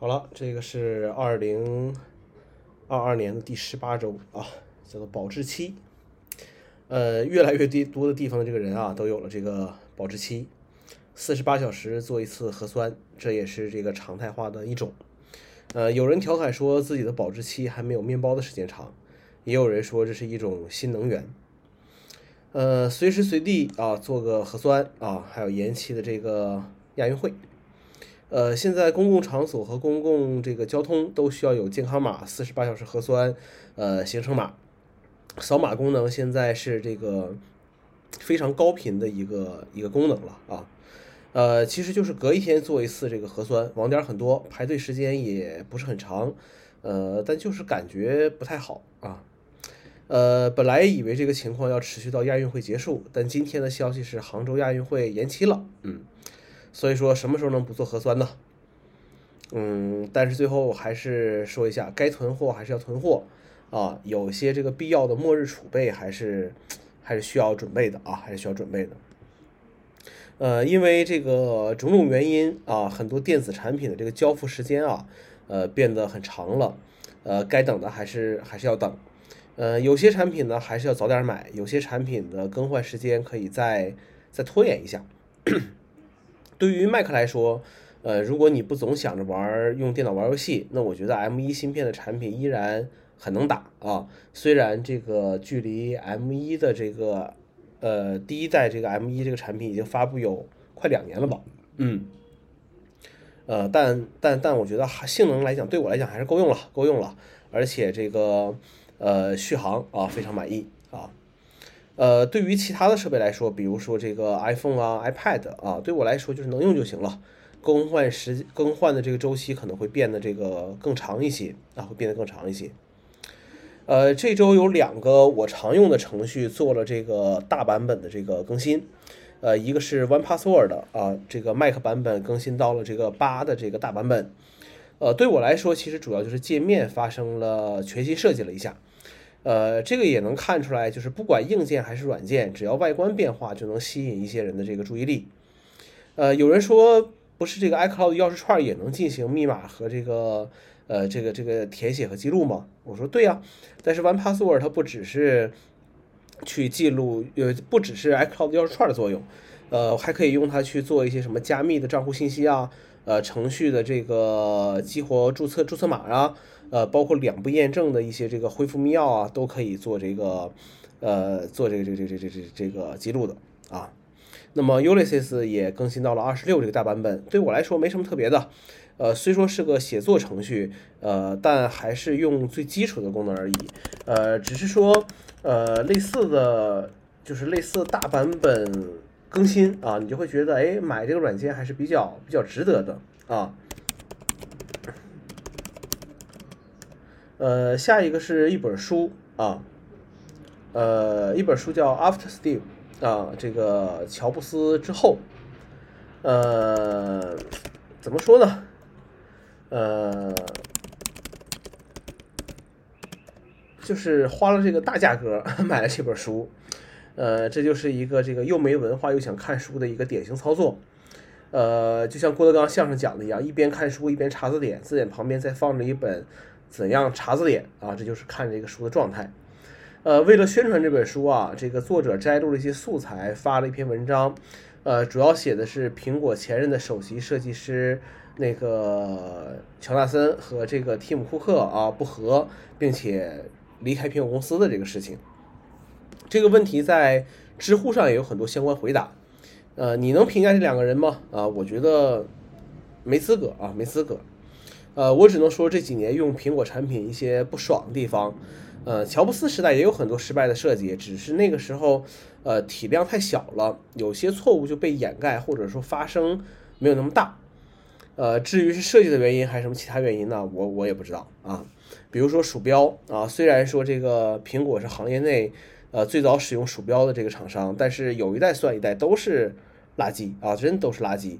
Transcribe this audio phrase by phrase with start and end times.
[0.00, 1.92] 好了，这个是二零
[2.86, 4.46] 二二年的第十八周啊，
[4.86, 5.74] 叫做保质期。
[6.86, 10.46] 呃，越来越低多的地方的这个人啊，都有了这个保质期，
[11.16, 14.92] 四十八小时做一次核酸，这也是这个常态化的一种。
[15.74, 18.94] 呃，有人调侃说自己的保质期还没有面包的时间长，
[19.42, 21.28] 也有人说这是一种新能源。
[22.52, 26.62] 呃，随时随地啊做个核酸啊，还有延期的这个
[26.94, 27.34] 亚运会。
[28.30, 33.34] 呃，现在公共场所和公共这个交通都需要有健康码、四十八小时核酸、
[33.74, 34.54] 呃行程码、
[35.38, 37.34] 扫码功能，现在是这个
[38.20, 40.66] 非常高频的一个一个功能了啊。
[41.32, 46.34] 呃，其实就是隔一天做一次这个核酸，网点很多，排队时间也不是很长，
[46.82, 49.22] 呃，但就是感觉不太好啊。
[50.08, 56.02] 呃，本来以为这个情况要持续到亚运会结束，但今天的消息是杭州亚运会延期了，嗯。
[56.72, 58.28] 所以说什么时候能不做核酸呢？
[59.52, 63.24] 嗯，但是最后还是说一下，该囤货还是要囤货
[63.70, 63.98] 啊。
[64.04, 66.52] 有些这个必要的末日储备还是
[67.02, 68.90] 还是需要准备的啊，还是需要准备的。
[70.36, 75.06] 呃，因为这个种种原因啊，很多电子产品的这个交付时间啊，
[75.46, 76.76] 呃，变得很长了。
[77.24, 78.96] 呃，该等的还是还是要等。
[79.56, 83.94] 呃，有些产品呢还是要早点买，有些产品的更换时间可以再
[84.30, 85.04] 再拖延一下。
[86.58, 87.62] 对于 Mac 来说，
[88.02, 94.06] 呃，如果你不总想着玩用电脑玩游戏，那我觉得 M1 芯片的产品依然很能打啊。
[94.34, 97.32] 虽然这个距离 M1 的这个
[97.80, 101.40] 呃第一代这个 M1 这个产品已经发布有快两年了吧，
[101.76, 102.06] 嗯，
[103.46, 107.16] 呃，但但但我觉得性能来讲，对我来讲还是够用了，够用了，
[107.50, 108.56] 而且这个
[108.98, 111.10] 呃续航啊非常满意啊。
[111.98, 117.20] 呃，对于其他的设备来说，比如说这个 iPhone 啊、iPad 啊，对我来说就是能用就行了。
[117.60, 122.70] 更换时更换的这个周期可能会变得这个更长一些啊，会变得更长一些。
[123.86, 128.86] 呃，这周有两个我常用的程序做了这个大版本的这个更新。
[129.40, 134.30] 呃，一个是 One Password 啊，这个 Mac 版本更新到了这个八的这个大版本。
[135.00, 138.76] 呃，对我来说，其实主要就是界面发生了全新设计了一下。
[139.44, 145.26] 呃，这个也能看出来，就是不管硬件还是软件，只要外观变化，就能吸引一些人的这个注意力。
[146.16, 150.50] 呃，有人说，不是这个 iCloud 钥匙串也能进行密码和这个
[150.88, 152.66] 呃这个这个填写和记录吗？
[152.82, 153.40] 我说对呀，
[153.82, 155.52] 但是 One Password 它不只是
[156.44, 159.22] 去记录，呃，不只是 iCloud 钥匙串的作用，
[159.70, 162.70] 呃，还可以用它去做一些什么加密的账户信息啊，
[163.04, 166.34] 呃，程序的这个激活注册注册码啊。
[166.70, 170.52] 呃，包括两步验证的一些这个恢复密钥啊，都可以做这个，
[171.00, 173.34] 呃，做这个这个这个这这这个记录的
[173.70, 173.90] 啊。
[174.52, 178.50] 那么 Ulysses 也更新到了二十六这个大版本，对我来说没什么特别的。
[178.98, 183.54] 呃，虽说是个写作程序，呃，但还是用最基础的功能而已。
[184.04, 185.06] 呃，只是说，
[185.40, 186.90] 呃，类似的，
[187.24, 188.70] 就是类似大版本
[189.28, 193.52] 更新啊，你就会觉得，哎，买这个软件还是比较比较值得的啊。
[197.36, 199.62] 呃，下一个是一本书啊，
[200.72, 202.60] 呃，一本书叫《After Steve》
[203.06, 205.18] 啊，这个乔布斯之后，
[206.22, 207.36] 呃，
[208.00, 208.64] 怎么说呢？
[209.68, 210.34] 呃，
[213.82, 216.50] 就是花了这个大价格 买了这本书，
[217.18, 220.78] 呃，这就是一个这个又没文化又想看书的一个典型操作，
[221.50, 226.24] 呃，就像郭德纲相声讲的一样，一边看书一边查字典，字典旁边再放着一本。
[226.70, 227.96] 怎样查字典啊？
[227.96, 229.32] 这就是看这个书的状态。
[230.02, 234.34] 呃，为了宣传这本书啊，这个作者摘录了一些素材，发了一篇文章。
[234.84, 238.00] 呃，主要写的是苹果前任的首席设计师
[238.36, 242.46] 那个乔纳森和这个蒂姆·库克啊不和，
[242.78, 243.46] 并且
[243.80, 245.16] 离开苹果公司的这个事情。
[246.28, 247.24] 这个问题在
[247.58, 249.12] 知乎上也有很多相关回答。
[249.76, 251.20] 呃，你能评价这两个人吗？
[251.30, 252.26] 啊，我觉得
[253.04, 254.18] 没资格啊，没资格。
[254.94, 258.34] 呃，我只能说这几年用苹果产品一些不爽的地方，
[258.84, 262.04] 呃，乔布斯时代也有很多失败的设计，只是那个时候，
[262.42, 266.44] 呃，体量太小了，有些错误就被掩盖，或者说发生
[266.80, 267.38] 没有那么大。
[268.16, 270.44] 呃，至于是设计的原因还是什么其他原因呢？
[270.52, 271.64] 我我也不知道啊。
[272.10, 275.52] 比如说鼠标啊，虽然说这个苹果是行业内
[275.90, 279.54] 呃最早使用鼠标的这个厂商，但是有一代算一代都是
[279.96, 281.38] 垃圾啊，真都是垃圾。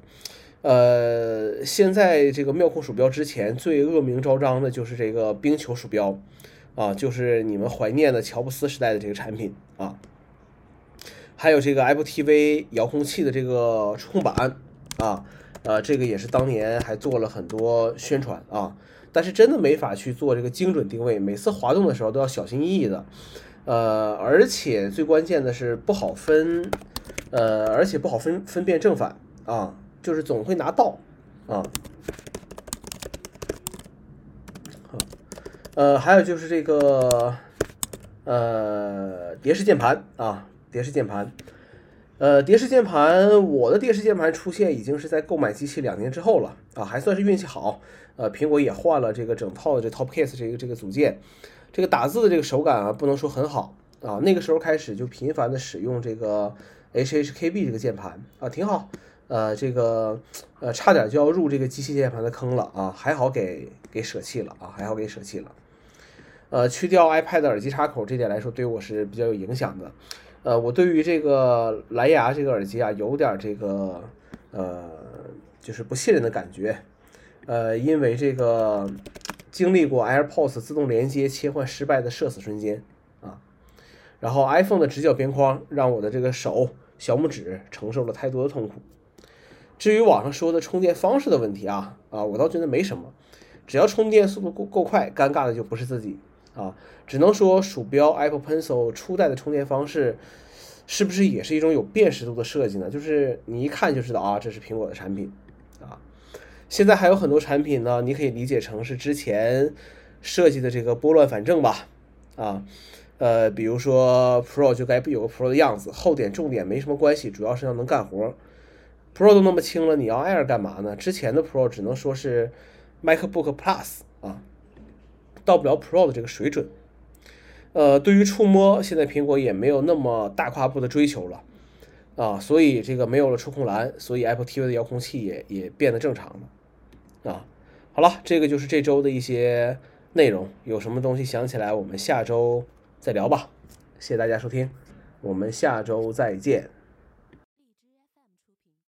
[0.63, 6.19] 呃，现在这个妙控鼠标之前最恶名昭彰的就是这个冰球鼠标，
[6.75, 9.99] 啊，就是你们怀念的乔布斯时代的这个产品啊。
[11.37, 14.57] 还有这个 Apple TV 遥控器的这个触控板
[14.97, 15.25] 啊，
[15.63, 18.77] 呃，这个也是当年还做了很多宣传啊，
[19.13, 23.07] 但是真的没法去做这个精准定位，每次滑动的时候都要小心翼翼的，
[23.69, 26.71] 呃，而且最关键的是不好分，
[27.31, 30.97] 呃，而且不好分分辨正反啊，就是总会拿倒
[31.47, 31.63] 啊。
[35.75, 37.37] 呃，还有就是这个，
[38.25, 41.31] 呃，蝶式键盘啊，蝶式键盘，
[42.17, 47.83] 呃，蝶式键盘，我的蝶式键盘出现已经是在购买机器两年之后了啊，还算是运气好。
[48.17, 51.21] 呃，苹果也换了这个整套的这 Top Case 这个这个组件，
[51.73, 54.19] 这个打字的这个手感啊，不能说很好啊。
[54.23, 56.55] 那个时候开始就频繁的使用这个
[56.95, 58.89] HHKB 这个键盘啊，挺好。
[59.29, 60.19] 呃，这个
[60.59, 65.53] 呃，差点就要入这个机械键盘的坑了啊，还好给给舍弃了啊，还好给舍弃了。
[66.49, 69.93] 呃，去掉 iPad 耳机插口这点来说，对我是比较有影响的。
[70.45, 74.03] 呃，我对于这个蓝牙这个耳机啊，有点这个
[74.51, 74.89] 呃，
[75.61, 76.79] 就是不信任的感觉。
[77.45, 78.91] 呃，因为这个
[79.51, 82.83] 经历过 AirPods 自动连接切换失败的社死瞬间
[83.21, 83.41] 啊，
[84.21, 88.75] 然后 iPhone 的直角边框让我的这个手小拇指承受了太多的痛苦。
[89.79, 93.13] 至于网上说的充电方式的问题啊啊，我倒觉得没什么，
[93.67, 96.19] 只要充电速度够够快，尴尬的就不是自己。
[96.55, 96.75] 啊，
[97.07, 100.19] 只能说鼠标 Apple Pencil 初代的充电方式，
[100.89, 102.91] 是不是也是一种有辨识度的设计呢？
[102.91, 105.33] 就是你一看就知道啊，这是苹果的产品。
[106.69, 109.75] 现在还有很多产品呢，你可以理解成是之前
[110.21, 111.89] 设计的这个拨乱反正吧。
[112.37, 112.65] 啊，
[113.19, 118.35] 呃，比如说 Pro 就该有个 Pro 的样子，厚点重点没什么关系，主要是要能干活。
[119.17, 120.95] Pro 都那么轻了，你要 Air 干嘛呢？
[120.95, 122.53] 之前的 Pro 只能说是
[123.03, 124.43] MacBook Plus 啊。
[125.45, 126.69] 到不了 Pro 的这个水准，
[127.73, 131.43] 呃，对于触摸，现在苹果也没有那么大跨步的追求了，
[132.17, 136.41] 啊，所以这个没有了触控栏，所以 Apple TV 的遥控器也也变得正常了，
[137.25, 137.45] 啊，
[137.93, 139.79] 好了，这个就是这周的一些
[140.13, 142.65] 内容，有什么东西想起来，我们下周
[143.01, 143.51] 再聊吧，
[143.99, 144.71] 谢谢大家收听，
[145.21, 146.71] 我们下周再见。